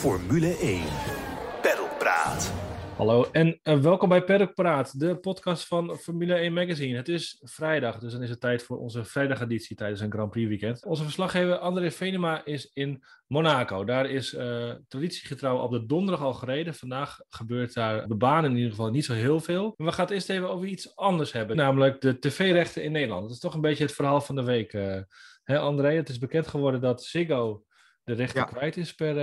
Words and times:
Formule 0.00 0.56
1. 0.56 0.82
Peddelpraat. 1.62 2.52
Hallo 2.96 3.28
en 3.32 3.60
uh, 3.62 3.78
welkom 3.78 4.08
bij 4.08 4.24
Paddock 4.24 4.54
Praat, 4.54 5.00
de 5.00 5.16
podcast 5.16 5.66
van 5.66 5.96
Formule 5.96 6.34
1 6.34 6.52
Magazine. 6.52 6.96
Het 6.96 7.08
is 7.08 7.40
vrijdag, 7.42 7.98
dus 7.98 8.12
dan 8.12 8.22
is 8.22 8.30
het 8.30 8.40
tijd 8.40 8.62
voor 8.62 8.78
onze 8.78 9.04
vrijdageditie 9.04 9.76
tijdens 9.76 10.00
een 10.00 10.12
Grand 10.12 10.30
Prix 10.30 10.48
weekend. 10.48 10.84
Onze 10.84 11.02
verslaggever 11.02 11.58
André 11.58 11.90
Venema 11.90 12.44
is 12.44 12.70
in 12.72 13.04
Monaco. 13.26 13.84
Daar 13.84 14.10
is 14.10 14.34
uh, 14.34 14.72
traditiegetrouw 14.88 15.58
op 15.58 15.70
de 15.70 15.86
donderdag 15.86 16.24
al 16.24 16.34
gereden. 16.34 16.74
Vandaag 16.74 17.18
gebeurt 17.28 17.74
daar 17.74 18.08
de 18.08 18.16
baan 18.16 18.44
in 18.44 18.56
ieder 18.56 18.70
geval 18.70 18.90
niet 18.90 19.04
zo 19.04 19.12
heel 19.12 19.40
veel. 19.40 19.74
Maar 19.76 19.86
we 19.86 19.92
gaan 19.92 20.04
het 20.04 20.14
eerst 20.14 20.30
even 20.30 20.50
over 20.50 20.66
iets 20.66 20.96
anders 20.96 21.32
hebben, 21.32 21.56
namelijk 21.56 22.00
de 22.00 22.18
tv-rechten 22.18 22.82
in 22.82 22.92
Nederland. 22.92 23.22
Dat 23.22 23.30
is 23.30 23.38
toch 23.38 23.54
een 23.54 23.60
beetje 23.60 23.84
het 23.84 23.94
verhaal 23.94 24.20
van 24.20 24.34
de 24.34 24.44
week. 24.44 24.72
Uh, 24.72 24.98
hè 25.44 25.58
André, 25.58 25.94
het 25.94 26.08
is 26.08 26.18
bekend 26.18 26.46
geworden 26.46 26.80
dat 26.80 27.04
Ziggo 27.04 27.64
de 28.10 28.16
rechten 28.16 28.40
ja. 28.40 28.46
kwijt 28.46 28.76
is 28.76 28.94
per 28.94 29.16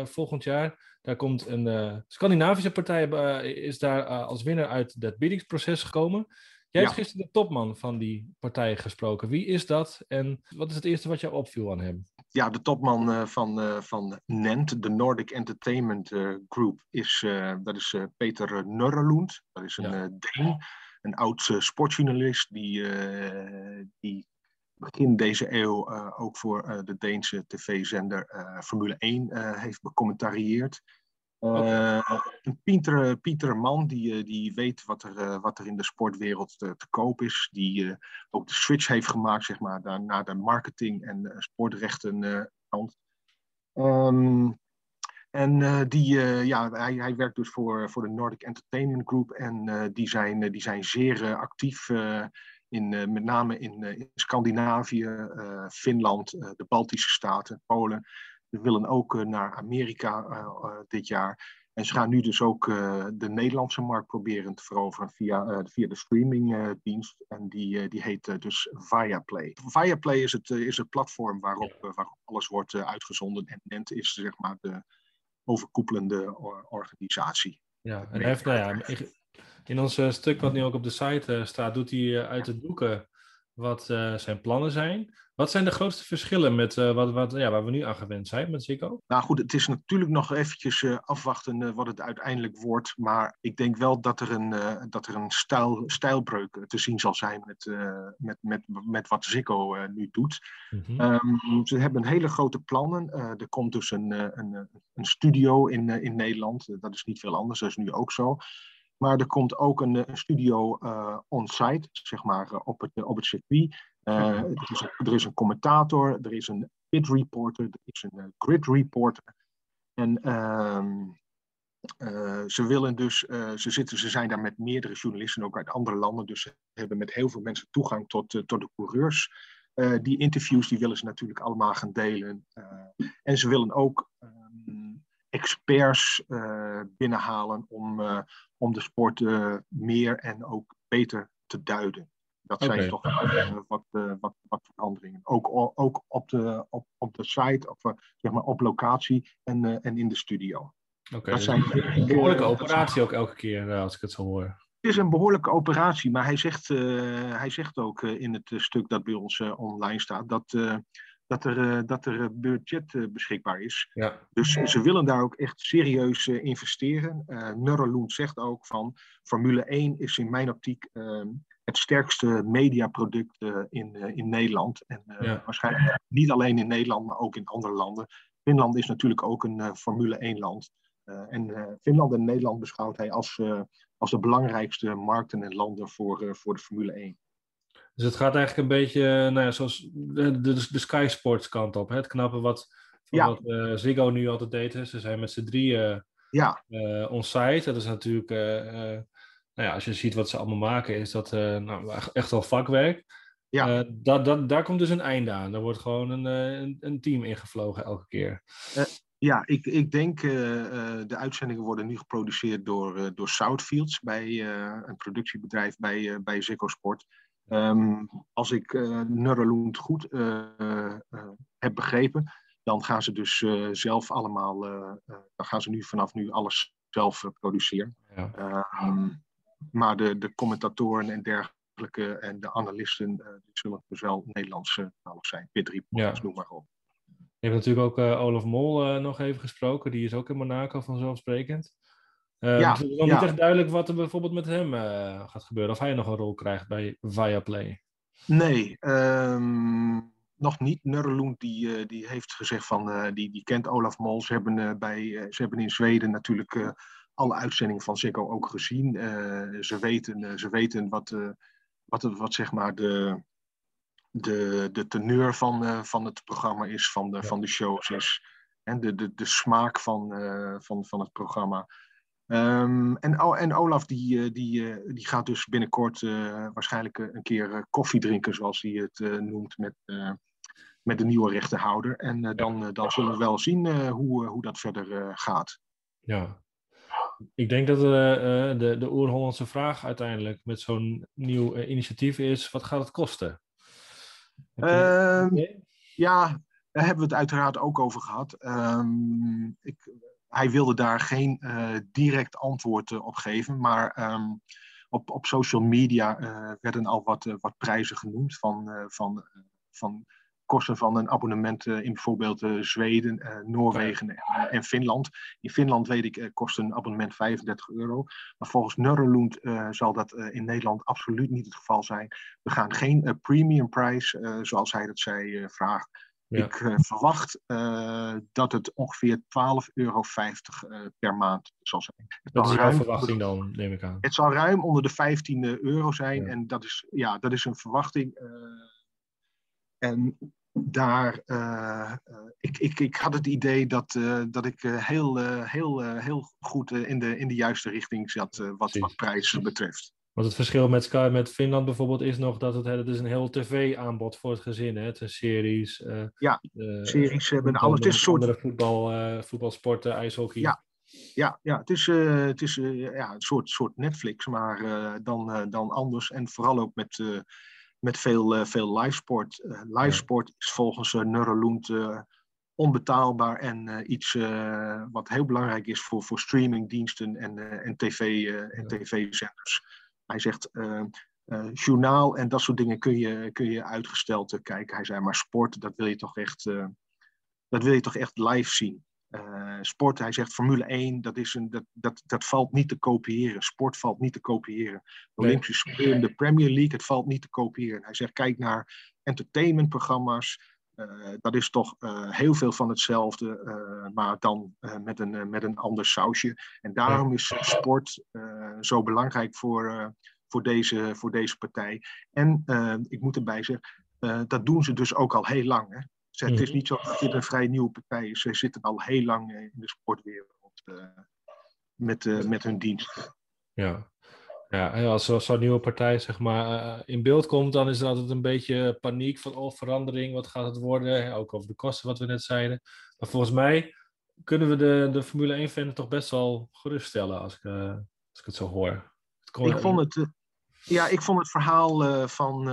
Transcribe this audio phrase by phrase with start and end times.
[0.00, 0.98] uh, volgend jaar.
[1.02, 3.08] Daar komt een uh, Scandinavische partij,
[3.52, 6.26] is daar als winnaar uit dat biedingsproces gekomen.
[6.70, 6.88] Jij ja.
[6.88, 9.28] hebt gisteren de topman van die partij gesproken.
[9.28, 12.02] Wie is dat en wat is het eerste wat jou opviel aan hem?
[12.28, 16.08] Ja, de topman van, van NENT, de Nordic Entertainment
[16.48, 17.26] Group, is,
[17.62, 19.42] dat is Peter Nurrelund.
[19.52, 20.08] Dat is een ja.
[20.08, 20.56] Deen,
[21.02, 22.82] een oud sportjournalist die,
[24.00, 24.26] die
[24.90, 30.82] begin deze eeuw uh, ook voor uh, de Deense tv-zender uh, Formule 1 heeft becommentarieerd.
[31.38, 32.02] Okay.
[32.62, 36.86] Pieter, Pieter Man, die, die weet wat er, wat er in de sportwereld te, te
[36.90, 37.48] koop is.
[37.52, 37.96] Die
[38.30, 42.96] ook de switch heeft gemaakt zeg maar, naar, naar de marketing- en sportrechten kant.
[43.74, 44.58] Um,
[45.30, 49.30] en die, ja, hij, hij werkt dus voor, voor de Nordic Entertainment Group.
[49.30, 51.88] En die, zijn, die zijn zeer actief
[52.74, 58.06] in, uh, met name in, uh, in Scandinavië, uh, Finland, de Baltische Staten, Polen.
[58.50, 60.26] Ze willen ook naar Amerika
[60.88, 61.62] dit jaar.
[61.72, 62.66] En ze gaan nu dus ook
[63.14, 67.24] de Nederlandse markt proberen te veroveren via, via de streamingdienst.
[67.28, 69.56] en die, die heet dus Viaplay.
[69.66, 73.44] Viaplay is het, is het platform waarop, waarop alles wordt uitgezonden.
[73.46, 74.82] En NENT is zeg maar de
[75.44, 76.38] overkoepelende
[76.68, 77.60] organisatie.
[77.80, 78.96] Ja, en heeft, nou ja,
[79.68, 82.28] in ons uh, stuk wat nu ook op de site uh, staat, doet hij uh,
[82.28, 83.08] uit het doeken
[83.52, 83.84] wat
[84.16, 85.14] zijn plannen zijn.
[85.34, 88.50] Wat zijn de grootste verschillen met wat, wat, ja, waar we nu aan gewend zijn
[88.50, 89.00] met Zico?
[89.06, 92.94] Nou goed, het is natuurlijk nog eventjes afwachten wat het uiteindelijk wordt.
[92.96, 94.54] Maar ik denk wel dat er een,
[94.90, 97.70] dat er een stijl, stijlbreuk te zien zal zijn met,
[98.18, 100.38] met, met, met wat Zico nu doet.
[100.70, 101.00] Mm-hmm.
[101.00, 103.10] Um, ze hebben hele grote plannen.
[103.38, 106.66] er komt dus een, een, een studio in, in Nederland.
[106.80, 108.36] dat is niet veel anders, dat is nu ook zo.
[108.96, 113.16] Maar er komt ook een, een studio uh, on-site, zeg maar, uh, op, het, op
[113.16, 113.74] het circuit.
[114.04, 118.02] Uh, er, is een, er, is een, commentator, er is een pit reporter, er is
[118.10, 119.34] een grid reporter.
[119.94, 121.06] En ehm,
[122.46, 123.18] ze willen dus,
[123.54, 126.26] ze, zitten, ze zijn daar met meerdere journalisten, ook uit andere landen.
[126.26, 129.30] Dus ze hebben met heel veel mensen toegang tot, tot de coureurs.
[130.02, 132.46] die interviews die willen ze natuurlijk allemaal gaan delen.
[133.22, 134.10] en ze willen ook
[135.34, 136.24] experts
[136.96, 138.00] binnenhalen om
[138.64, 142.10] om de sport uh, meer en ook beter te duiden.
[142.42, 142.76] Dat okay.
[142.76, 145.20] zijn toch uh, wat, uh, wat, wat veranderingen.
[145.22, 149.98] Ook, ook op, de, op, op de site, of, zeg maar op locatie en, en
[149.98, 150.58] in de studio.
[150.58, 154.42] Oké, okay, dat zijn een behoorlijke operatie ook elke keer, als ik het zo hoor.
[154.80, 159.04] Het is een behoorlijke operatie, maar hij zegt, hij zegt ook in het stuk dat
[159.04, 160.52] bij ons online staat, dat
[161.26, 163.90] dat er, dat er budget beschikbaar is.
[163.92, 164.18] Ja.
[164.32, 167.24] Dus ze willen daar ook echt serieus investeren.
[167.26, 171.24] Uh, Neuraloon zegt ook van Formule 1 is in mijn optiek uh,
[171.64, 174.86] het sterkste mediaproduct uh, in, in Nederland.
[174.86, 175.42] En ja.
[175.44, 178.06] waarschijnlijk niet alleen in Nederland, maar ook in andere landen.
[178.42, 180.70] Finland is natuurlijk ook een Formule 1 land.
[181.04, 183.40] en Finland en Nederland beschouwt hij als,
[183.96, 187.18] als de belangrijkste markten en landen voor, voor de Formule 1.
[187.94, 191.76] Dus het gaat eigenlijk een beetje nou ja, zoals de, de, de Sky Sports kant
[191.76, 191.88] op.
[191.88, 191.96] Hè?
[191.96, 192.74] Het knappe wat,
[193.04, 193.26] ja.
[193.26, 194.72] wat uh, Ziggo nu altijd deed.
[194.72, 194.84] Hè?
[194.84, 196.64] Ze zijn met z'n drieën ja.
[196.68, 197.62] uh, on-site.
[197.64, 198.72] Dat is natuurlijk, uh,
[199.54, 203.22] nou ja, als je ziet wat ze allemaal maken, is dat nou, echt wel vakwerk.
[203.48, 203.84] Ja.
[203.88, 205.54] dat, dat, daar komt dus een einde aan.
[205.54, 208.42] Er wordt gewoon een, een, een team ingevlogen elke keer.
[209.18, 214.40] ja, ik, ik denk de uitzendingen worden nu geproduceerd door, door Southfields, bij
[214.86, 217.04] een productiebedrijf bij, bij Ziggo Sport.
[217.48, 220.94] Um, als ik uh, goed uh, uh,
[221.58, 222.32] heb begrepen,
[222.62, 224.60] dan gaan ze dus zelf allemaal,
[225.06, 227.96] dan gaan ze nu vanaf nu alles zelf produceren.
[228.16, 228.66] Ja.
[228.82, 229.22] Um,
[229.70, 235.26] maar de, de commentatoren en dergelijke en de analisten, die zullen dus wel Nederlandse talig
[235.26, 235.48] zijn.
[235.52, 236.24] Pit reporters, ja.
[236.24, 236.66] noem maar op.
[237.38, 241.76] Je hebt natuurlijk ook Olaf Mol nog even gesproken, die is ook in Monaco vanzelfsprekend.
[242.44, 243.14] Uh, ja, het is nog ja.
[243.14, 245.72] niet echt duidelijk wat er bijvoorbeeld met hem uh, gaat gebeuren.
[245.72, 247.82] Of hij nog een rol krijgt bij Viaplay.
[248.26, 250.80] Nee, um, nog niet.
[250.82, 254.22] Nurreloen die, uh, die heeft gezegd van, die, die kent Olaf Mol.
[254.22, 256.74] Ze hebben, bij, ze hebben in Zweden natuurlijk
[257.14, 258.92] alle uitzendingen van Ziggo ook gezien.
[259.60, 261.16] ze weten, ze weten wat,
[261.84, 263.22] wat, wat zeg maar de,
[264.10, 267.22] de, de teneur van, van het programma is, van de, ja.
[267.22, 268.24] van de shows is.
[268.62, 270.08] en de, de, de smaak van,
[270.60, 271.66] van, van het programma.
[272.26, 276.00] Um, en, en Olaf die, die, die gaat dus binnenkort
[276.52, 279.74] waarschijnlijk een keer koffie drinken, zoals hij het noemt, met,
[280.82, 281.96] met de nieuwe rechterhouder.
[281.96, 285.58] En dan, dan zullen we wel zien hoe, hoe dat verder gaat.
[286.00, 286.42] Ja,
[287.34, 292.62] ik denk dat de, de, de oer-Hollandse vraag uiteindelijk met zo'n nieuw initiatief is: wat
[292.62, 293.40] gaat het kosten?
[294.54, 295.36] Um,
[295.94, 298.36] ja, daar hebben we het uiteraard ook over gehad.
[298.44, 299.90] Um, ik,
[300.34, 304.40] hij wilde daar geen uh, direct antwoord uh, op geven, maar um,
[304.88, 309.24] op, op social media uh, werden al wat, wat prijzen genoemd van, van,
[309.70, 310.04] van
[310.44, 315.08] kosten van een abonnement in bijvoorbeeld Zweden, Noorwegen en, en, Finland.
[315.40, 318.02] In Finland weet ik kost een abonnement 35 euro.
[318.38, 319.38] Maar volgens Nurrelund
[319.70, 322.08] zal dat in Nederland absoluut niet het geval zijn.
[322.42, 325.88] We gaan geen premium price, zoals hij dat zei, vragen.
[326.36, 329.22] Ik uh, verwacht uh, dat het ongeveer 12,50
[329.74, 332.06] euro uh, per maand zal zijn.
[332.22, 333.98] dat is jouw verwachting dan, neem ik aan.
[334.00, 336.24] Het zal ruim onder de 15 euro zijn.
[336.24, 336.30] Ja.
[336.30, 338.18] En dat is, ja, dat is een verwachting.
[339.78, 340.18] en
[340.52, 341.22] daar,
[342.40, 343.98] ik, ik, ik had het idee dat,
[344.30, 348.96] dat ik heel, heel, heel goed in, de, in de juiste richting zat wat, wat
[348.96, 349.92] prijzen betreft.
[350.14, 353.06] Want het verschil met Sky met Finland bijvoorbeeld is nog dat het, het is een
[353.06, 354.76] heel tv-aanbod voor het gezin.
[354.76, 354.84] Hè?
[354.84, 355.80] Het is series.
[355.80, 357.78] Uh, ja, uh, series hebben alles.
[357.78, 358.22] Het is soort...
[358.22, 360.42] Andere voetbal, uh, voetbalsporten, ijshockey.
[360.42, 360.64] Ja,
[361.14, 364.62] ja, ja het is, het is ja, een soort, soort Netflix, maar
[365.02, 366.10] dan, dan anders.
[366.10, 367.22] En vooral ook met,
[367.78, 369.40] met veel, veel livesport.
[369.70, 370.34] livesport ja.
[370.38, 372.00] is volgens uh,
[372.54, 374.12] onbetaalbaar en iets
[374.92, 379.82] wat heel belangrijk is voor, voor streamingdiensten en, en tv-zenders.
[380.14, 380.82] Hij zegt, uh,
[381.26, 384.76] uh, journaal en dat soort dingen kun je, kun je uitgesteld uh, kijken.
[384.76, 386.44] Hij zei, maar sport, dat wil je toch echt,
[387.48, 388.84] dat wil je toch echt live zien.
[389.60, 393.42] sport, hij zegt Formule 1, dat, is een, dat, dat, dat valt niet te kopiëren.
[393.42, 394.82] Sport valt niet te kopiëren.
[394.84, 397.84] De Olympische Spelen, de Premier League, het valt niet te kopiëren.
[397.84, 400.53] Hij zegt, kijk naar entertainmentprogramma's.
[400.76, 405.44] Uh, dat is toch uh, heel veel van hetzelfde, uh, maar dan met, een, met
[405.44, 406.36] een ander sausje.
[406.60, 408.04] En daarom is sport
[408.60, 409.94] zo belangrijk voor,
[410.28, 411.82] voor, deze, voor deze partij.
[412.12, 412.42] En
[412.88, 413.68] ik moet erbij zeggen,
[414.26, 415.70] dat doen ze dus ook al heel lang.
[415.70, 415.78] Hè?
[416.26, 416.56] Het is mhm.
[416.56, 418.20] niet zo dat dit een vrij nieuwe partij is.
[418.20, 420.62] Ze zitten al heel lang in de sportwereld
[421.74, 423.14] met, met hun dienst.
[423.52, 423.92] Ja,
[424.56, 428.10] ja, als, zo'n nieuwe partij zeg maar, uh, in beeld komt, dan is er altijd
[428.10, 431.14] een beetje paniek van oh, verandering, wat gaat het worden?
[431.14, 432.60] Ook over de kosten, wat we net zeiden.
[432.98, 433.74] Maar volgens mij
[434.24, 438.24] kunnen we de, de Formule 1-fan toch best wel geruststellen als ik, uh, als ik
[438.24, 438.92] het zo hoor.
[439.20, 440.06] Het kon, ik, vond het, uh,
[440.62, 442.44] ja, ik vond het verhaal van,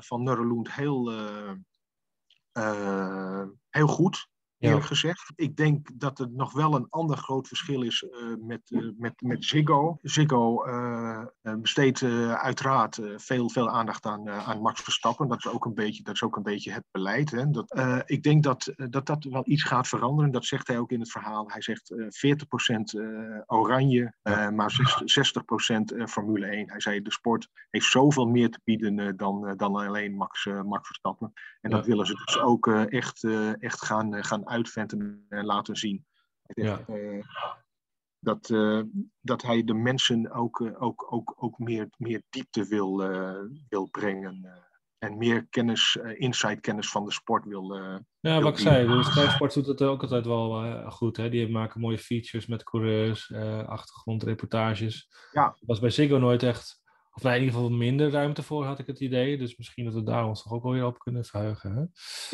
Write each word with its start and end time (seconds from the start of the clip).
van 0.00 0.22
Nurrelund 0.22 0.72
heel, 0.72 1.12
heel 3.70 3.86
goed 3.86 4.28
eerlijk 4.58 4.82
ja. 4.82 4.88
gezegd. 4.88 5.32
Ik 5.34 5.56
denk 5.56 5.88
dat 5.94 6.18
er 6.18 6.30
nog 6.30 6.52
wel 6.52 6.74
een 6.74 6.86
ander 6.90 7.16
groot 7.16 7.48
verschil 7.48 7.82
is 7.82 8.02
uh, 8.02 8.34
met, 8.40 8.70
uh, 8.70 8.90
met, 8.98 9.14
met 9.20 9.44
Ziggo. 9.44 9.98
Ziggo 10.02 10.66
uh, 10.66 11.24
besteedt 11.42 12.02
uiteraard 12.32 13.00
veel, 13.16 13.50
veel 13.50 13.70
aandacht 13.70 14.06
aan, 14.06 14.30
aan 14.30 14.60
Max 14.60 14.80
Verstappen. 14.80 15.28
Dat 15.28 15.38
is 15.38 15.48
ook 15.48 15.64
een 15.64 15.74
beetje, 15.74 16.02
dat 16.02 16.14
is 16.14 16.22
ook 16.22 16.36
een 16.36 16.42
beetje 16.42 16.72
het 16.72 16.84
beleid. 16.90 17.30
Hè? 17.30 17.50
Dat, 17.50 17.80
ik 18.06 18.22
denk 18.22 18.42
dat, 18.42 18.72
dat 18.76 19.06
dat 19.06 19.24
wel 19.24 19.42
iets 19.44 19.62
gaat 19.62 19.88
veranderen. 19.88 20.30
Dat 20.30 20.44
zegt 20.44 20.68
hij 20.68 20.78
ook 20.78 20.90
in 20.90 21.00
het 21.00 21.10
verhaal. 21.10 21.50
Hij 21.50 21.62
zegt 21.62 21.94
40% 21.94 23.00
oranje, 23.46 24.14
maar 24.52 25.00
60% 26.04 26.08
Formule 26.08 26.46
1. 26.46 26.70
Hij 26.70 26.80
zei 26.80 27.02
de 27.02 27.12
sport 27.12 27.48
heeft 27.70 27.86
zoveel 27.86 28.26
meer 28.26 28.50
te 28.50 28.60
bieden 28.64 29.16
dan, 29.16 29.54
dan 29.56 29.76
alleen 29.76 30.14
Max, 30.14 30.44
Max 30.64 30.86
Verstappen. 30.86 31.32
En 31.60 31.70
ja. 31.70 31.76
dat 31.76 31.86
willen 31.86 32.06
ze 32.06 32.22
dus 32.24 32.38
ook 32.38 32.68
echt, 32.68 33.24
echt 33.58 33.84
gaan, 33.84 34.24
gaan 34.24 34.45
uitventen 34.48 35.26
en 35.28 35.44
laten 35.44 35.76
zien. 35.76 36.06
Ja. 36.46 36.84
Uh, 36.88 37.24
dat, 38.18 38.48
uh, 38.48 38.82
dat 39.20 39.42
hij 39.42 39.64
de 39.64 39.74
mensen 39.74 40.30
ook, 40.30 40.60
uh, 40.60 40.82
ook, 40.82 41.12
ook, 41.12 41.34
ook 41.36 41.58
meer, 41.58 41.88
meer 41.96 42.22
diepte 42.30 42.66
wil, 42.66 42.96
wil 43.68 43.88
brengen. 43.90 44.64
en 44.98 45.16
meer 45.16 45.46
kennis, 45.46 45.98
inside 46.14 46.60
kennis 46.60 46.90
van 46.90 47.04
de 47.04 47.12
sport 47.12 47.44
wil. 47.44 47.74
ja, 48.20 48.40
wat 48.40 48.52
ik 48.52 48.58
zei, 48.58 48.86
de 48.86 49.28
Sport 49.30 49.54
doet 49.54 49.66
het 49.66 49.82
ook 49.82 50.02
altijd 50.02 50.26
wel 50.26 50.90
goed. 50.90 51.16
Hè? 51.16 51.28
Die 51.28 51.48
maken 51.48 51.80
mooie 51.80 51.98
features 51.98 52.46
met 52.46 52.62
coureurs, 52.62 53.32
achtergrondreportages. 53.66 55.08
Ja. 55.32 55.44
Dat 55.44 55.58
was 55.66 55.80
bij 55.80 55.90
Ziggo 55.90 56.18
nooit 56.18 56.42
echt 56.42 56.84
of 57.16 57.22
nou, 57.22 57.34
in 57.34 57.40
ieder 57.42 57.54
geval 57.54 57.76
minder 57.76 58.10
ruimte 58.10 58.42
voor, 58.42 58.64
had 58.64 58.78
ik 58.78 58.86
het 58.86 59.00
idee. 59.00 59.38
Dus 59.38 59.56
misschien 59.56 59.84
dat 59.84 59.94
we 59.94 60.02
daar 60.02 60.26
ons 60.26 60.42
toch 60.42 60.52
ook 60.52 60.62
wel 60.62 60.72
weer 60.72 60.86
op 60.86 60.98
kunnen 60.98 61.24
verheugen. 61.24 61.74
Hè? 61.74 61.84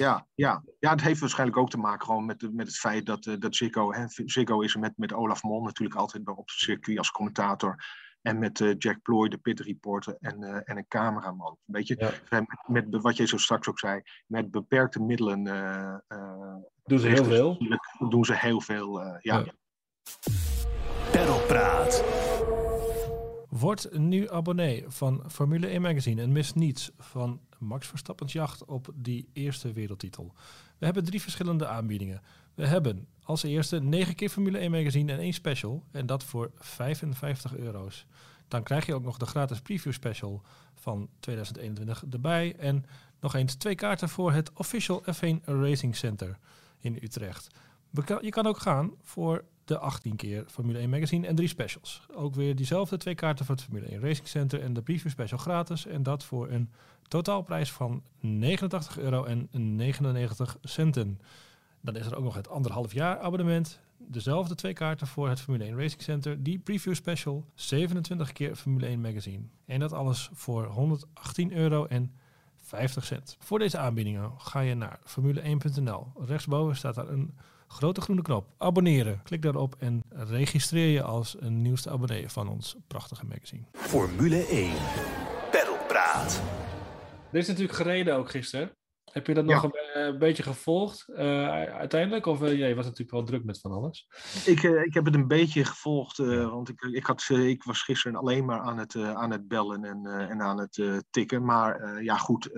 Ja, 0.03 0.27
ja. 0.35 0.65
ja, 0.79 0.91
het 0.91 1.03
heeft 1.03 1.21
waarschijnlijk 1.21 1.59
ook 1.59 1.71
te 1.71 1.79
maken 1.79 2.07
gewoon 2.07 2.25
met, 2.25 2.53
met 2.53 2.67
het 2.67 2.77
feit 2.77 3.07
dat, 3.07 3.27
uh, 3.27 3.35
dat 3.39 3.57
Ziggo, 3.57 3.93
hè, 3.93 4.05
Ziggo 4.09 4.61
is 4.61 4.77
met, 4.77 4.93
met 4.97 5.13
Olaf 5.13 5.43
Mol 5.43 5.63
natuurlijk 5.63 6.01
altijd 6.01 6.29
op 6.29 6.49
het 6.49 6.59
circuit 6.59 6.99
als 6.99 7.11
commentator. 7.11 7.85
En 8.23 8.39
met 8.39 8.61
uh, 8.61 8.75
Jack 8.79 9.03
Ploy, 9.03 9.29
de 9.29 9.39
pit 9.39 9.61
reporter 9.61 10.17
en, 10.21 10.43
uh, 10.43 10.57
en 10.65 10.77
een 10.77 10.89
cameraman. 10.89 11.59
Weet 11.65 11.87
je, 11.87 11.95
ja. 11.99 12.41
met, 12.41 12.87
met, 12.91 13.03
wat 13.03 13.17
je 13.17 13.27
zo 13.27 13.37
straks 13.37 13.69
ook 13.69 13.79
zei, 13.79 14.03
met 14.27 14.51
beperkte 14.51 15.03
middelen. 15.03 15.45
doen 16.85 16.99
ze 16.99 17.09
heel 17.09 17.25
veel? 17.25 17.59
Doen 18.09 18.25
ze 18.25 18.35
heel 18.35 18.61
veel, 18.61 19.01
ja. 19.01 19.19
ja. 19.21 19.45
Perlpraat. 21.11 22.32
Word 23.63 23.99
nu 23.99 24.31
abonnee 24.31 24.85
van 24.89 25.23
Formule 25.29 25.67
1 25.67 25.81
Magazine 25.83 26.23
en 26.23 26.33
mis 26.33 26.53
niets 26.53 26.91
van 26.99 27.41
Max 27.59 27.87
Verstappen's 27.87 28.33
jacht 28.33 28.65
op 28.65 28.89
die 28.95 29.29
eerste 29.33 29.73
wereldtitel. 29.73 30.33
We 30.79 30.85
hebben 30.85 31.05
drie 31.05 31.23
verschillende 31.23 31.67
aanbiedingen. 31.67 32.23
We 32.55 32.67
hebben 32.67 33.07
als 33.23 33.43
eerste 33.43 33.81
9 33.81 34.15
keer 34.15 34.29
Formule 34.29 34.59
1 34.59 34.71
Magazine 34.71 35.13
en 35.13 35.19
één 35.19 35.33
special 35.33 35.85
en 35.91 36.07
dat 36.07 36.25
voor 36.25 36.51
55 36.55 37.57
euro's. 37.57 38.07
Dan 38.49 38.63
krijg 38.63 38.87
je 38.87 38.95
ook 38.95 39.05
nog 39.05 39.17
de 39.19 39.27
gratis 39.27 39.61
preview 39.61 39.93
special 39.93 40.43
van 40.75 41.09
2021 41.21 42.05
erbij 42.11 42.57
en 42.57 42.85
nog 43.21 43.35
eens 43.35 43.55
twee 43.55 43.75
kaarten 43.75 44.09
voor 44.09 44.33
het 44.33 44.53
Official 44.53 45.03
F1 45.03 45.45
Racing 45.45 45.97
Center 45.97 46.39
in 46.79 46.99
Utrecht. 47.03 47.49
Je 48.21 48.31
kan 48.31 48.47
ook 48.47 48.59
gaan 48.59 48.91
voor 49.03 49.45
de 49.65 49.79
18 49.79 50.17
keer 50.17 50.45
Formule 50.47 50.79
1 50.79 50.91
Magazine 50.91 51.27
en 51.27 51.35
drie 51.35 51.49
specials. 51.49 52.07
Ook 52.15 52.35
weer 52.35 52.57
diezelfde 52.57 52.97
twee 52.97 53.15
kaarten 53.15 53.45
voor 53.45 53.55
het 53.55 53.65
Formule 53.65 53.87
1 53.87 54.01
Racing 54.01 54.29
Center 54.29 54.61
en 54.61 54.73
de 54.73 54.83
preview 54.83 55.11
special 55.11 55.39
gratis. 55.39 55.87
En 55.87 56.03
dat 56.03 56.25
voor 56.25 56.51
een 56.51 56.71
totaalprijs 57.09 57.73
van 57.73 58.03
89 58.21 58.99
euro 58.99 59.25
en 59.25 59.49
99 59.51 60.59
centen. 60.63 61.21
Dan 61.81 61.97
is 61.97 62.07
er 62.07 62.17
ook 62.17 62.25
nog 62.25 62.35
het 62.35 62.49
anderhalf 62.49 62.93
jaar 62.93 63.19
abonnement. 63.19 63.81
Dezelfde 63.99 64.55
twee 64.55 64.73
kaarten 64.73 65.07
voor 65.07 65.29
het 65.29 65.41
Formule 65.41 65.65
1 65.65 65.77
Racing 65.77 66.03
Center. 66.03 66.43
Die 66.43 66.59
preview 66.59 66.95
special. 66.95 67.45
27 67.55 68.33
keer 68.33 68.57
Formule 68.57 68.87
1 68.87 69.01
magazine. 69.01 69.45
En 69.67 69.81
dat 69.81 69.93
alles 69.93 70.31
voor 70.33 70.65
118 70.65 71.53
euro 71.53 71.87
en 71.87 72.13
50 72.57 73.05
cent. 73.05 73.37
Voor 73.39 73.59
deze 73.59 73.79
aanbiedingen 73.79 74.33
ga 74.37 74.61
je 74.61 74.75
naar 74.75 74.99
formule1.nl. 75.07 76.13
Rechtsboven 76.19 76.77
staat 76.77 76.95
daar 76.95 77.09
een 77.09 77.35
grote 77.73 78.01
groene 78.01 78.23
knop. 78.23 78.47
Abonneren. 78.59 79.21
Klik 79.25 79.43
daarop 79.43 79.77
en 79.79 80.03
registreer 80.09 80.93
je 80.93 81.03
als 81.03 81.37
een 81.39 81.63
nieuwste 81.63 81.91
abonnee 81.91 82.29
van 82.29 82.49
ons 82.49 82.77
prachtige 82.87 83.27
magazine. 83.27 83.63
Formule 83.73 84.47
1. 84.47 84.73
Peddelpraat. 85.51 86.43
Er 87.31 87.39
is 87.39 87.47
natuurlijk 87.47 87.75
gereden 87.77 88.17
ook 88.17 88.31
gisteren. 88.31 88.71
Heb 89.13 89.27
je 89.27 89.35
dat 89.35 89.45
nog 89.45 89.63
een, 89.63 89.73
eh, 89.73 90.19
beetje 90.19 90.43
gevolgd 90.43 91.09
uh, 91.09 91.49
uiteindelijk? 91.73 92.27
Of 92.27 92.43
uh, 92.43 92.69
je 92.69 92.75
was 92.75 92.85
natuurlijk 92.85 93.11
wel 93.11 93.25
druk 93.25 93.45
met 93.45 93.61
van 93.61 93.73
alles? 93.73 94.07
Ik, 94.47 94.63
ik 94.63 94.95
heb 94.95 95.05
het 95.05 95.15
een 95.15 95.29
beetje 95.29 95.65
gevolgd, 95.65 96.17
want 96.17 96.69
ik, 96.69 96.81
ik, 96.81 97.07
had, 97.07 97.29
ik 97.29 97.63
was 97.63 97.83
gisteren 97.83 98.19
alleen 98.19 98.45
maar 98.45 98.61
aan 98.61 98.79
het, 98.79 98.97
aan 98.97 99.31
het 99.31 99.49
bellen 99.49 99.85
en, 99.85 100.07
en 100.07 100.41
aan 100.41 100.59
het 100.59 101.05
tikken. 101.11 101.45
Maar 101.45 102.03
ja, 102.03 102.17
goed, 102.17 102.51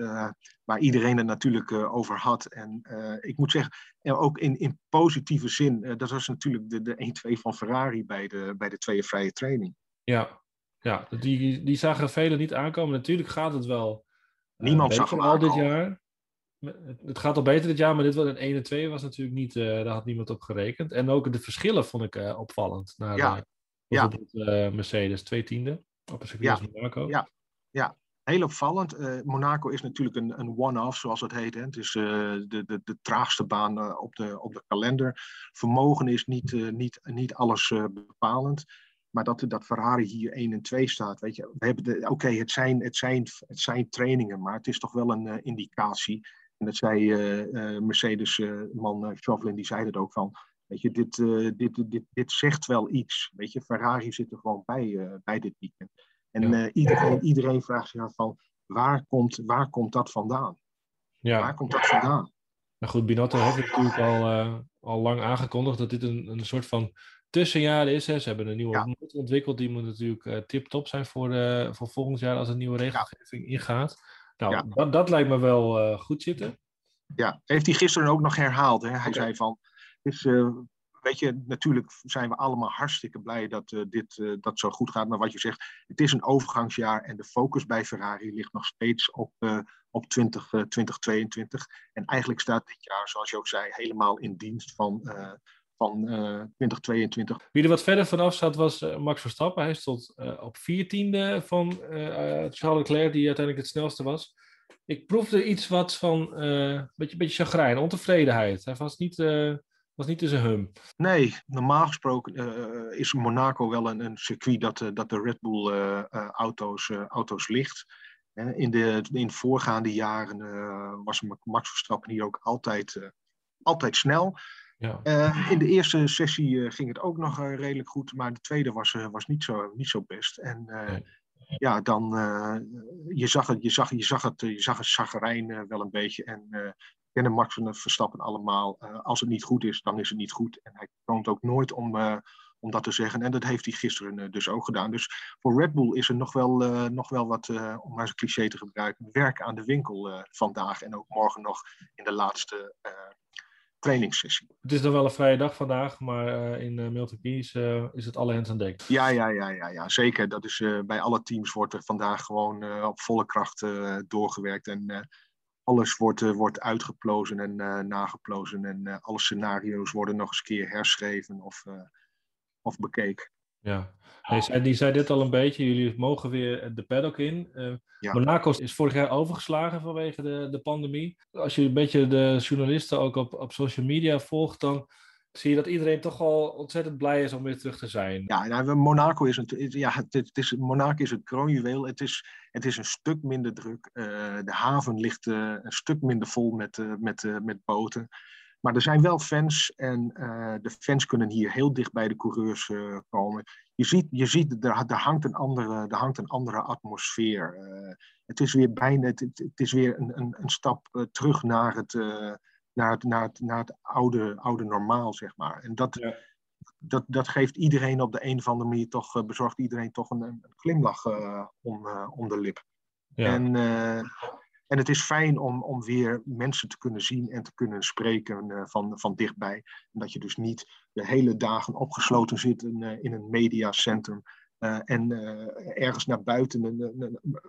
waar 0.63 0.79
iedereen 0.79 1.17
het 1.17 1.25
natuurlijk 1.25 1.71
over 1.71 2.17
had. 2.17 2.45
En 2.45 2.81
ik 3.21 3.37
moet 3.37 3.51
zeggen, 3.51 3.71
ook 4.01 4.37
in, 4.37 4.59
in 4.59 4.79
positieve 4.89 5.47
zin, 5.47 5.93
dat 5.97 6.09
was 6.09 6.27
natuurlijk 6.27 6.69
de, 6.69 6.81
de 6.81 7.33
1-2 7.35 7.39
van 7.39 7.53
Ferrari 7.53 8.05
bij 8.05 8.27
de, 8.27 8.53
bij 8.57 8.69
de 8.69 8.77
tweede 8.77 9.03
vrije 9.03 9.31
training. 9.31 9.75
Ja, 10.03 10.41
ja 10.79 11.07
die, 11.19 11.63
die 11.63 11.77
zagen 11.77 12.09
velen 12.09 12.37
niet 12.37 12.53
aankomen. 12.53 12.93
Natuurlijk 12.93 13.29
gaat 13.29 13.53
het 13.53 13.65
wel. 13.65 14.05
Niemand 14.57 14.93
zag 14.93 15.09
hem 15.09 15.19
al 15.19 15.39
dit 15.39 15.53
jaar 15.53 16.03
het 17.05 17.19
gaat 17.19 17.37
al 17.37 17.43
beter 17.43 17.67
dit 17.67 17.77
jaar, 17.77 17.95
maar 17.95 18.03
dit 18.03 18.15
was 18.15 18.27
een 18.27 18.37
1 18.37 18.55
en 18.55 18.63
2 18.63 18.89
was 18.89 19.01
natuurlijk 19.01 19.35
niet, 19.35 19.55
uh, 19.55 19.65
daar 19.65 19.87
had 19.87 20.05
niemand 20.05 20.29
op 20.29 20.41
gerekend. 20.41 20.91
En 20.91 21.09
ook 21.09 21.33
de 21.33 21.39
verschillen 21.39 21.85
vond 21.85 22.03
ik 22.03 22.15
uh, 22.15 22.39
opvallend. 22.39 22.93
Naar, 22.97 23.17
ja. 23.17 23.35
Uh, 23.35 23.41
bijvoorbeeld 23.87 24.31
ja. 24.31 24.69
Mercedes, 24.69 25.23
twee 25.23 25.43
tiende 25.43 25.83
op 26.13 26.21
een 26.21 26.27
circuit 26.27 26.59
ja. 26.59 26.67
Monaco. 26.73 27.07
Ja, 27.07 27.29
ja. 27.69 27.97
heel 28.23 28.43
opvallend. 28.43 29.23
Monaco 29.25 29.69
is 29.69 29.81
natuurlijk 29.81 30.15
een, 30.15 30.39
een 30.39 30.57
one-off, 30.57 30.97
zoals 30.97 31.21
het 31.21 31.31
heet. 31.31 31.53
Hè. 31.53 31.61
Het 31.61 31.77
is 31.77 31.91
de, 31.91 32.63
de, 32.65 32.81
de 32.83 32.97
traagste 33.01 33.45
baan 33.45 33.99
op, 33.99 34.15
de, 34.15 34.41
op 34.41 34.53
de 34.53 34.63
kalender. 34.67 35.21
Vermogen 35.51 36.07
is 36.07 36.25
niet, 36.25 36.71
niet, 36.71 36.99
niet 37.03 37.33
alles 37.33 37.73
bepalend. 37.91 38.65
Maar 39.09 39.23
dat, 39.23 39.43
dat 39.47 39.65
Ferrari 39.65 40.03
hier 40.03 40.31
1 40.31 40.53
en 40.53 40.61
2 40.61 40.89
staat, 40.89 41.19
weet 41.19 41.35
je. 41.35 41.51
We 41.57 41.65
hebben 41.65 42.09
Oké, 42.09 42.29
het, 42.29 42.51
zijn, 42.51 42.83
het, 42.83 42.95
zijn, 42.95 43.27
het 43.47 43.59
zijn 43.59 43.89
trainingen, 43.89 44.41
maar 44.41 44.53
het 44.53 44.67
is 44.67 44.79
toch 44.79 44.91
wel 44.91 45.11
een 45.11 45.43
indicatie 45.43 46.27
en 46.57 46.65
dat 46.65 46.75
zei 46.75 47.11
uh, 47.11 47.79
Mercedes-man 47.79 49.09
uh, 49.09 49.11
Chauvelin, 49.13 49.55
die 49.55 49.65
zei 49.65 49.85
het 49.85 49.95
ook 49.95 50.13
van, 50.13 50.31
weet 50.65 50.81
je, 50.81 50.91
dit, 50.91 51.15
dit, 51.57 51.83
dit, 51.91 52.03
dit 52.13 52.31
zegt 52.31 52.65
wel 52.65 52.93
iets. 52.93 53.31
Weet 53.35 53.51
je, 53.51 53.61
Ferrari 53.61 54.11
zit 54.11 54.31
er 54.31 54.37
gewoon 54.37 54.63
bij, 54.65 55.19
bij 55.23 55.39
dit 55.39 55.55
weekend. 55.59 55.89
En 56.31 56.49
ja. 56.49 56.71
iedereen, 56.71 57.23
iedereen 57.23 57.61
vraagt 57.61 57.89
zich 57.89 58.01
af 58.01 58.15
van, 58.15 58.37
waar 58.65 59.05
komt, 59.07 59.41
waar 59.45 59.69
komt 59.69 59.93
dat 59.93 60.11
vandaan? 60.11 60.57
Ja. 61.19 61.39
Waar 61.39 61.53
komt 61.53 61.71
dat 61.71 61.85
vandaan? 61.85 62.31
Nou 62.79 62.93
goed, 62.93 63.05
Binotto 63.05 63.37
heeft 63.37 63.57
natuurlijk 63.57 63.97
al, 63.97 64.65
al 64.79 65.01
lang 65.01 65.21
aangekondigd 65.21 65.77
dat 65.77 65.89
dit 65.89 66.03
een, 66.03 66.27
een 66.27 66.45
soort 66.45 66.65
van 66.65 66.91
tussenjaar 67.29 67.87
is. 67.87 68.07
Hè. 68.07 68.19
Ze 68.19 68.27
hebben 68.27 68.47
een 68.47 68.57
nieuwe 68.57 68.73
ja. 68.73 68.95
ontwikkeld, 69.13 69.57
die 69.57 69.69
moet 69.69 69.83
natuurlijk 69.83 70.25
uh, 70.25 70.37
tip-top 70.37 70.87
zijn 70.87 71.05
voor, 71.05 71.33
uh, 71.33 71.73
voor 71.73 71.87
volgend 71.87 72.19
jaar 72.19 72.37
als 72.37 72.49
een 72.49 72.57
nieuwe 72.57 72.77
regelgeving 72.77 73.45
ingaat. 73.47 73.97
Nou, 74.37 74.53
ja. 74.53 74.61
dat, 74.61 74.93
dat, 74.93 75.09
lijkt 75.09 75.29
me 75.29 75.37
wel 75.37 75.91
uh, 75.91 75.99
goed 75.99 76.23
zitten. 76.23 76.59
Ja, 77.15 77.41
heeft 77.45 77.65
hij 77.65 77.75
gisteren 77.75 78.09
ook 78.09 78.21
nog 78.21 78.35
herhaald. 78.35 78.81
Hè? 78.81 78.89
Hij 78.89 78.99
okay. 78.99 79.13
zei 79.13 79.35
van, 79.35 79.59
is, 80.01 80.23
uh, 80.23 80.49
weet 81.01 81.19
je, 81.19 81.43
natuurlijk 81.45 81.91
zijn 82.01 82.29
we 82.29 82.35
allemaal 82.35 82.69
hartstikke 82.69 83.21
blij 83.21 83.47
dat 83.47 83.71
uh, 83.71 83.83
dit 83.89 84.37
dat 84.39 84.59
zo 84.59 84.69
goed 84.69 84.91
gaat. 84.91 85.07
Maar 85.07 85.17
wat 85.17 85.31
je 85.31 85.39
zegt, 85.39 85.83
het 85.87 86.01
is 86.01 86.11
een 86.11 86.23
overgangsjaar 86.23 87.01
en 87.01 87.17
de 87.17 87.23
focus 87.23 87.65
bij 87.65 87.85
Ferrari 87.85 88.33
ligt 88.33 88.53
nog 88.53 88.65
steeds 88.65 89.11
op, 89.11 89.33
op 89.89 90.05
20, 90.05 90.47
2022. 90.49 91.65
En 91.93 92.05
eigenlijk 92.05 92.41
staat 92.41 92.67
dit 92.67 92.83
jaar, 92.83 93.09
zoals 93.09 93.29
je 93.29 93.37
ook 93.37 93.47
zei, 93.47 93.67
helemaal 93.69 94.17
in 94.17 94.35
dienst 94.35 94.75
van, 94.75 95.01
van 95.77 96.05
2022. 96.57 97.49
Wie 97.51 97.63
er 97.63 97.69
wat 97.69 97.83
verder 97.83 98.05
vanaf 98.05 98.33
zat 98.33 98.55
was 98.55 98.79
Max 98.79 99.21
Verstappen. 99.21 99.63
Hij 99.63 99.73
stond 99.73 100.13
op 100.39 100.57
14e 100.57 101.45
van 101.45 101.71
Charles 102.49 102.87
Leclerc, 102.87 103.13
die 103.13 103.25
uiteindelijk 103.25 103.57
het 103.57 103.67
snelste 103.67 104.03
was 104.03 104.33
ik 104.85 105.07
proefde 105.07 105.45
iets 105.45 105.67
wat 105.67 105.95
van 105.95 106.33
een 106.33 106.89
beetje, 106.95 107.17
beetje 107.17 107.43
chagrijn, 107.43 107.77
ontevredenheid. 107.77 108.65
Hij 108.65 108.75
was 108.75 108.97
niet, 108.97 109.15
was 109.93 110.07
niet 110.07 110.17
tussen 110.17 110.41
hum. 110.41 110.71
Nee, 110.97 111.35
normaal 111.45 111.87
gesproken 111.87 112.39
uh, 112.39 112.99
is 112.99 113.13
Monaco 113.13 113.69
wel 113.69 113.89
een, 113.89 113.99
een 113.99 114.17
circuit 114.17 114.61
dat, 114.61 114.83
dat 114.93 115.09
de 115.09 115.21
Red 115.21 115.37
Bull 115.39 115.71
auto's, 116.31 116.89
auto's 116.89 117.47
ligt. 117.47 117.85
in, 118.33 118.71
de, 118.71 119.03
in 119.11 119.27
de 119.27 119.33
voorgaande 119.33 119.93
jaren 119.93 120.37
was 121.03 121.21
Max 121.43 121.69
Verstappen 121.69 122.11
hier 122.11 122.23
ook 122.23 122.39
altijd, 122.41 123.11
altijd 123.61 123.95
snel. 123.95 124.37
Ja. 124.77 124.99
in 125.49 125.59
de 125.59 125.67
eerste 125.67 126.07
sessie 126.07 126.71
ging 126.71 126.87
het 126.87 126.99
ook 126.99 127.17
nog 127.17 127.39
redelijk 127.39 127.89
goed, 127.89 128.13
maar 128.13 128.33
de 128.33 128.39
tweede 128.39 128.71
was, 128.71 128.91
was 129.11 129.25
niet, 129.25 129.43
zo, 129.43 129.71
niet 129.75 129.87
zo 129.87 130.01
best. 130.01 130.37
En 130.37 130.63
nee 130.65 131.03
ja, 131.57 131.81
dan 131.81 132.09
je 133.07 133.27
zag 133.27 133.47
het, 133.47 133.63
je 133.63 133.69
zag, 133.69 133.89
je 133.89 134.03
zag 134.03 134.21
het, 134.21 134.41
je 134.41 134.61
zag 134.61 134.77
het 134.77 134.85
zagrijn 134.85 135.67
wel 135.67 135.81
een 135.81 135.89
beetje. 135.89 136.23
En 136.23 136.47
uh, 136.49 136.69
kennen 137.11 137.31
Max 137.31 137.57
en 137.57 137.75
Verstappen 137.75 138.19
allemaal. 138.19 138.79
als 139.03 139.19
het 139.19 139.29
niet 139.29 139.43
goed 139.43 139.63
is, 139.63 139.81
dan 139.81 139.99
is 139.99 140.09
het 140.09 140.17
niet 140.17 140.31
goed. 140.31 140.59
En 140.63 140.71
hij 140.75 140.87
toont 141.05 141.27
ook 141.27 141.41
nooit 141.41 141.71
om, 141.71 141.95
om 142.59 142.71
dat 142.71 142.83
te 142.83 142.91
zeggen. 142.91 143.21
En 143.21 143.31
dat 143.31 143.43
heeft 143.43 143.65
hij 143.65 143.73
gisteren 143.73 144.31
dus 144.31 144.49
ook 144.49 144.65
gedaan. 144.65 144.91
Dus 144.91 145.35
voor 145.39 145.61
Red 145.61 145.73
Bull 145.73 145.97
is 145.97 146.09
er 146.09 146.15
nog 146.15 146.33
wel, 146.33 146.57
nog 146.89 147.09
wel 147.09 147.27
wat, 147.27 147.49
om 147.49 147.55
maar 147.93 147.99
eens 147.99 148.09
een 148.09 148.15
cliché 148.15 148.47
te 148.47 148.57
gebruiken, 148.57 149.09
werk 149.11 149.41
aan 149.41 149.55
de 149.55 149.63
winkel 149.63 150.25
vandaag. 150.31 150.81
En 150.81 150.95
ook 150.95 151.05
morgen 151.07 151.41
nog 151.41 151.61
in 151.95 152.03
de 152.03 152.13
laatste 152.13 152.75
trainingssessie. 153.85 154.47
Het 154.61 154.71
is 154.71 154.81
dan 154.81 154.91
wel 154.91 155.05
een 155.05 155.11
vrije 155.11 155.37
dag 155.37 155.55
vandaag, 155.55 155.99
maar 155.99 156.27
uh, 156.27 156.61
in 156.61 156.77
uh, 156.77 156.87
Milton 156.87 157.19
Keynes 157.21 157.53
uh, 157.53 157.83
is 157.93 158.05
het 158.05 158.17
alle 158.17 158.33
hands 158.33 158.49
aan 158.49 158.57
dek. 158.57 158.81
Ja, 158.81 159.07
ja, 159.07 159.27
ja, 159.27 159.49
ja, 159.49 159.67
ja 159.67 159.89
zeker. 159.89 160.29
Dat 160.29 160.45
is, 160.45 160.63
bij 160.85 161.01
alle 161.01 161.23
teams 161.23 161.53
wordt 161.53 161.73
er 161.73 161.83
vandaag 161.83 162.21
gewoon 162.21 162.83
op 162.83 162.99
volle 162.99 163.25
kracht 163.25 163.65
doorgewerkt. 164.07 164.67
En 164.67 165.09
alles 165.63 165.97
wordt, 165.97 166.21
wordt 166.21 166.59
uitgeplozen 166.59 167.39
en 167.39 167.87
nageplozen. 167.87 168.65
En 168.65 169.01
alle 169.01 169.19
scenario's 169.19 169.91
worden 169.91 170.15
nog 170.15 170.27
eens 170.27 170.37
een 170.37 170.55
keer 170.55 170.69
herschreven 170.69 171.41
of, 171.41 171.63
of 172.61 172.77
bekeken. 172.77 173.31
Ja, 173.65 173.91
hij 174.21 174.41
zei, 174.41 174.61
die 174.61 174.73
zei 174.73 174.91
dit 174.91 175.09
al 175.09 175.21
een 175.21 175.29
beetje. 175.29 175.65
Jullie 175.65 175.93
mogen 175.97 176.29
weer 176.29 176.71
de 176.75 176.83
paddock 176.83 177.17
in. 177.17 177.49
Uh, 177.53 177.73
ja. 177.99 178.13
Monaco 178.13 178.51
is 178.51 178.73
vorig 178.73 178.93
jaar 178.93 179.09
overgeslagen 179.09 179.81
vanwege 179.81 180.21
de, 180.21 180.47
de 180.51 180.59
pandemie. 180.59 181.17
Als 181.31 181.55
je 181.55 181.61
een 181.61 181.73
beetje 181.73 182.07
de 182.07 182.37
journalisten 182.39 182.99
ook 182.99 183.15
op, 183.15 183.33
op 183.33 183.53
social 183.53 183.85
media 183.85 184.19
volgt, 184.19 184.59
dan 184.59 184.87
zie 185.31 185.49
je 185.49 185.55
dat 185.55 185.67
iedereen 185.67 186.01
toch 186.01 186.21
al 186.21 186.47
ontzettend 186.49 186.97
blij 186.97 187.23
is 187.23 187.33
om 187.33 187.43
weer 187.43 187.57
terug 187.57 187.77
te 187.77 187.87
zijn. 187.87 188.23
Ja, 188.25 188.45
nou, 188.47 188.75
Monaco 188.75 189.25
is, 189.25 189.37
een, 189.37 189.47
ja, 189.69 189.91
het, 189.91 190.13
het 190.13 190.37
is, 190.37 190.55
Monaco 190.55 191.03
is 191.03 191.11
het 191.11 191.23
kroonjuweel. 191.23 191.85
Het 191.85 192.01
is, 192.01 192.25
het 192.51 192.65
is 192.65 192.77
een 192.77 192.85
stuk 192.85 193.23
minder 193.23 193.53
druk. 193.53 193.89
Uh, 193.93 194.05
de 194.43 194.51
haven 194.51 194.99
ligt 194.99 195.25
uh, 195.25 195.55
een 195.61 195.71
stuk 195.71 196.01
minder 196.01 196.27
vol 196.27 196.51
met, 196.51 196.85
met, 196.99 197.39
met 197.43 197.57
boten. 197.65 198.07
Maar 198.65 198.75
er 198.75 198.81
zijn 198.81 199.01
wel 199.01 199.19
fans 199.19 199.71
en 199.75 200.11
uh, 200.13 200.55
de 200.61 200.69
fans 200.69 201.05
kunnen 201.05 201.29
hier 201.29 201.51
heel 201.51 201.73
dicht 201.73 201.91
bij 201.91 202.07
de 202.07 202.15
coureurs 202.15 202.69
uh, 202.69 202.99
komen. 203.09 203.43
Je 203.75 203.85
ziet, 203.85 204.07
je 204.09 204.25
ziet 204.25 204.65
er, 204.65 204.83
er, 204.87 204.97
hangt 204.97 205.25
een 205.25 205.33
andere, 205.35 205.87
er 205.87 205.97
hangt 205.97 206.17
een 206.17 206.27
andere 206.27 206.61
atmosfeer. 206.61 207.57
Uh, 207.57 207.93
het 208.25 208.39
is 208.39 208.53
weer 208.53 208.73
bijna, 208.73 209.07
het, 209.07 209.19
het 209.19 209.59
is 209.59 209.71
weer 209.71 209.99
een, 209.99 210.17
een, 210.19 210.35
een 210.39 210.49
stap 210.49 211.07
terug 211.11 211.43
naar 211.43 211.75
het, 211.75 211.93
naar 212.73 212.91
het, 212.91 213.03
naar 213.03 213.21
het, 213.21 213.39
naar 213.39 213.57
het 213.57 213.77
oude, 213.81 214.35
oude 214.35 214.63
normaal, 214.63 215.13
zeg 215.13 215.37
maar. 215.37 215.61
En 215.61 215.75
dat, 215.75 215.95
ja. 215.99 216.15
dat, 216.77 217.03
dat 217.07 217.27
geeft 217.27 217.57
iedereen 217.57 218.01
op 218.01 218.11
de 218.11 218.25
een 218.25 218.37
of 218.37 218.47
andere 218.47 218.69
manier 218.69 218.89
toch, 218.89 219.25
bezorgt 219.25 219.59
iedereen 219.59 219.91
toch 219.91 220.09
een, 220.09 220.21
een 220.21 220.45
glimlach 220.55 221.05
om, 221.61 221.87
om 222.09 222.29
de 222.29 222.39
lip. 222.39 222.63
Ja. 223.07 223.33
En 223.33 223.55
en 224.67 224.77
het 224.77 224.89
is 224.89 225.01
fijn 225.01 225.37
om, 225.37 225.63
om 225.63 225.83
weer 225.83 226.21
mensen 226.25 226.69
te 226.69 226.77
kunnen 226.77 227.01
zien 227.01 227.29
en 227.29 227.43
te 227.43 227.53
kunnen 227.53 227.83
spreken 227.83 228.49
uh, 228.49 228.61
van, 228.65 228.99
van 228.99 229.15
dichtbij. 229.15 229.55
En 229.91 229.99
dat 229.99 230.11
je 230.11 230.19
dus 230.19 230.35
niet 230.35 230.67
de 230.93 231.05
hele 231.05 231.37
dagen 231.37 231.73
opgesloten 231.73 232.37
zit 232.37 232.63
in, 232.63 232.81
uh, 232.81 233.03
in 233.03 233.13
een 233.13 233.29
mediacentrum. 233.29 234.21
Uh, 234.59 234.79
en 234.83 235.11
ergens 235.75 236.05
naar 236.05 236.23
buiten 236.23 236.77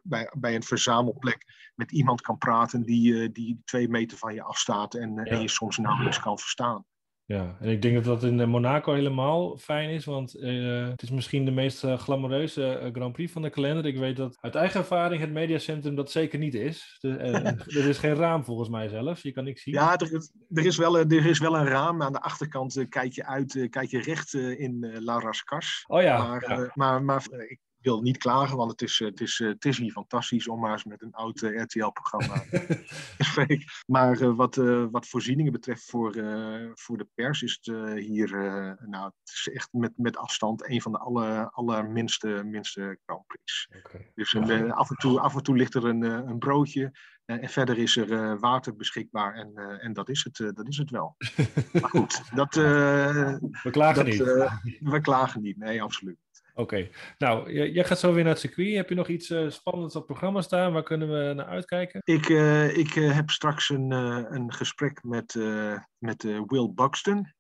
bij, 0.03 0.33
bij 0.39 0.55
een 0.55 0.63
verzamelplek 0.63 1.71
met 1.75 1.93
iemand 1.93 2.21
kan 2.21 2.39
praten 2.39 2.83
die, 2.83 3.33
die 3.33 3.61
twee 3.65 3.89
meter 3.89 4.19
van 4.19 4.35
je 4.35 4.43
afstaat 4.43 4.95
en, 4.95 5.15
ja. 5.15 5.23
en 5.23 5.41
je 5.41 5.49
soms 5.49 5.79
nauwelijks 5.79 6.21
kan 6.21 6.39
verstaan. 6.39 6.85
Ja, 7.27 7.57
en 7.61 7.69
ik 7.69 7.83
denk 7.83 7.95
dat 7.95 8.05
dat 8.05 8.25
in 8.25 8.41
eh, 8.41 8.47
Monaco 8.47 8.93
helemaal 8.93 9.57
fijn 9.57 9.91
is, 9.91 10.05
want 10.05 10.37
uh, 10.37 10.89
het 10.89 11.03
is 11.03 11.11
misschien 11.11 11.45
de 11.45 11.51
meest 11.51 11.85
uh, 11.85 11.99
glamoureuze 11.99 12.91
Grand 12.93 13.13
Prix 13.13 13.33
van 13.33 13.43
de 13.43 13.51
kalender. 13.51 13.87
Ik 13.87 13.99
weet 13.99 14.17
dat 14.17 14.39
uit 14.41 14.55
eigen 14.55 14.81
ervaring 14.81 15.21
het 15.21 15.33
mediacentrum 15.33 15.95
dat 15.95 16.11
zeker 16.11 16.39
niet 16.39 16.55
is. 16.55 16.97
De, 17.01 17.09
er 17.79 17.89
is 17.89 17.99
geen 17.99 18.15
raam 18.15 18.45
volgens 18.45 18.69
mij 18.69 18.89
zelfs, 18.89 19.23
je 19.23 19.33
kan 19.33 19.45
niks 19.45 19.63
zien. 19.63 19.75
Ja, 19.75 19.97
er 19.97 20.13
is, 20.13 20.33
er 20.53 20.67
is, 20.67 20.77
wel, 20.77 20.99
er 20.99 21.27
is 21.27 21.39
wel 21.39 21.57
een 21.57 21.69
raam. 21.69 22.03
Aan 22.03 22.13
de 22.13 22.21
achterkant 22.21 22.87
kijk 22.89 23.13
je 23.13 23.27
uit, 23.27 23.67
kijk 23.71 23.91
je 23.91 24.01
recht 24.01 24.35
in 24.35 24.97
La 24.99 25.21
Rascas. 25.21 25.85
Oh 25.87 26.03
ja. 26.03 26.27
Maar, 26.27 26.51
ja. 26.51 26.71
maar, 26.75 27.05
maar 27.05 27.25
ik 27.49 27.61
wil 27.87 28.03
niet 28.03 28.17
klagen, 28.17 28.57
want 28.57 28.71
het 28.71 28.83
is, 28.83 28.99
het 28.99 29.21
is, 29.21 29.39
het 29.39 29.65
is 29.65 29.79
hier 29.79 29.93
fantastisch 29.93 30.49
om 30.49 30.61
maar 30.61 30.73
eens 30.73 30.85
met 30.85 31.03
een 31.03 31.13
oud 31.13 31.41
RTL-programma 31.41 32.35
te 33.19 33.25
spreken. 33.25 33.65
Maar 33.87 34.35
wat, 34.35 34.55
wat 34.91 35.09
voorzieningen 35.09 35.53
betreft 35.53 35.85
voor, 35.85 36.13
voor 36.75 36.99
de 36.99 37.09
pers 37.15 37.43
is 37.43 37.59
het 37.61 37.99
hier, 37.99 38.31
nou, 38.87 39.05
het 39.05 39.35
is 39.35 39.49
echt 39.53 39.73
met, 39.73 39.93
met 39.97 40.17
afstand 40.17 40.69
een 40.69 40.83
van 40.83 40.93
de 40.93 40.99
aller, 40.99 41.51
allerminste 41.51 42.29
minste 42.45 42.99
Grand 43.07 43.27
Prix. 43.27 43.69
Okay. 43.85 44.11
Dus 44.15 44.37
af, 44.71 44.91
en 44.91 44.97
toe, 44.97 45.21
af 45.21 45.35
en 45.35 45.43
toe 45.43 45.57
ligt 45.57 45.75
er 45.75 45.85
een, 45.85 46.03
een 46.03 46.39
broodje. 46.39 46.93
en 47.25 47.49
verder 47.49 47.79
is 47.79 47.97
er 47.97 48.39
water 48.39 48.77
beschikbaar 48.77 49.35
en, 49.35 49.81
en 49.81 49.93
dat, 49.93 50.09
is 50.09 50.25
het, 50.25 50.57
dat 50.57 50.69
is 50.69 50.77
het 50.77 50.91
wel. 50.91 51.17
maar 51.81 51.91
goed, 51.91 52.23
dat, 52.35 52.55
we 52.55 53.69
klagen 53.71 54.05
dat, 54.05 54.63
niet. 54.63 54.79
we 54.81 55.01
klagen 55.01 55.43
niet, 55.43 55.57
nee, 55.57 55.83
absoluut. 55.83 56.26
Oké, 56.59 56.89
nou, 57.19 57.53
jij 57.53 57.85
gaat 57.85 57.99
zo 57.99 58.13
weer 58.13 58.23
naar 58.23 58.33
het 58.33 58.41
circuit. 58.41 58.77
Heb 58.77 58.89
je 58.89 58.95
nog 58.95 59.09
iets 59.09 59.31
uh, 59.31 59.51
spannends 59.51 59.95
op 59.95 60.01
het 60.01 60.11
programma 60.11 60.41
staan? 60.41 60.73
Waar 60.73 60.83
kunnen 60.83 61.09
we 61.09 61.35
naar 61.35 61.47
uitkijken? 61.47 62.01
Ik, 62.05 62.29
uh, 62.29 62.77
ik 62.77 62.95
uh, 62.95 63.15
heb 63.15 63.31
straks 63.31 63.69
een, 63.69 63.91
een 64.35 64.53
gesprek 64.53 65.03
met, 65.05 65.35
met 65.99 66.23
Will 66.23 66.73
Buxton. 66.75 67.35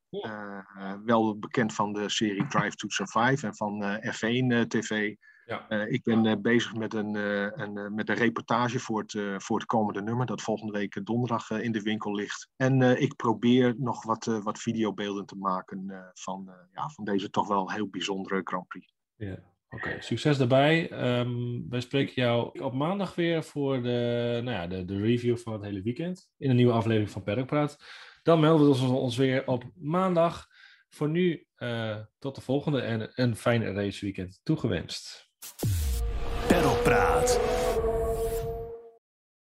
wel 1.05 1.39
bekend 1.39 1.75
van 1.75 1.93
de 1.93 2.09
serie 2.09 2.47
Drive 2.47 2.77
to 2.77 2.89
Survive 2.89 3.47
en 3.47 3.57
van 3.57 3.85
F1 3.99 4.67
TV. 4.69 5.15
Ja. 5.45 5.71
ik 5.71 6.03
ben 6.03 6.43
bezig 6.43 6.75
met 6.75 6.95
een, 6.95 7.15
een, 7.15 7.95
met 7.95 8.09
een 8.09 8.15
reportage 8.15 8.79
voor 8.79 9.01
het, 9.01 9.43
voor 9.43 9.59
het 9.59 9.67
komende 9.67 10.03
nummer, 10.03 10.27
dat 10.27 10.43
volgende 10.43 10.73
week 10.73 11.01
donderdag 11.05 11.51
in 11.51 11.73
de 11.73 11.83
winkel 11.83 12.15
ligt. 12.15 12.49
En 12.57 13.01
ik 13.01 13.17
probeer 13.17 13.75
nog 13.79 14.05
wat, 14.05 14.25
wat 14.25 14.59
videobeelden 14.59 15.27
te 15.27 15.37
maken 15.37 16.11
van, 16.15 16.51
ja, 16.73 16.89
van 16.89 17.05
deze 17.05 17.31
toch 17.31 17.49
wel 17.49 17.71
heel 17.71 17.89
bijzondere 17.89 18.41
Grand 18.45 18.69
Prix. 18.69 18.95
Ja, 19.17 19.39
oké. 19.69 19.97
Succes 20.01 20.39
daarbij. 20.39 20.91
Um, 21.19 21.67
wij 21.71 21.81
spreken 21.81 22.13
jou 22.15 22.61
op 22.63 22.73
maandag 22.73 23.15
weer 23.15 23.45
voor 23.45 23.83
de, 23.83 24.41
nou 24.45 24.57
ja, 24.57 24.67
de, 24.67 24.85
de 24.85 25.01
review 25.01 25.37
van 25.37 25.53
het 25.53 25.63
hele 25.63 25.83
weekend. 25.83 26.31
In 26.39 26.51
een 26.51 26.57
nieuwe 26.57 26.73
aflevering 26.73 27.11
van 27.11 27.23
Perkpraat. 27.23 27.77
Dan 28.23 28.41
melden 28.41 28.73
we 28.73 28.95
ons 28.95 29.17
weer 29.17 29.47
op 29.47 29.65
maandag. 29.75 30.47
Voor 30.89 31.09
nu 31.09 31.47
uh, 31.59 31.97
tot 32.19 32.35
de 32.35 32.41
volgende 32.41 32.81
en 32.81 33.11
een 33.15 33.37
fijn 33.37 33.75
raceweekend 33.75 34.41
toegewenst. 34.43 35.31
Perkpraat. 36.49 37.56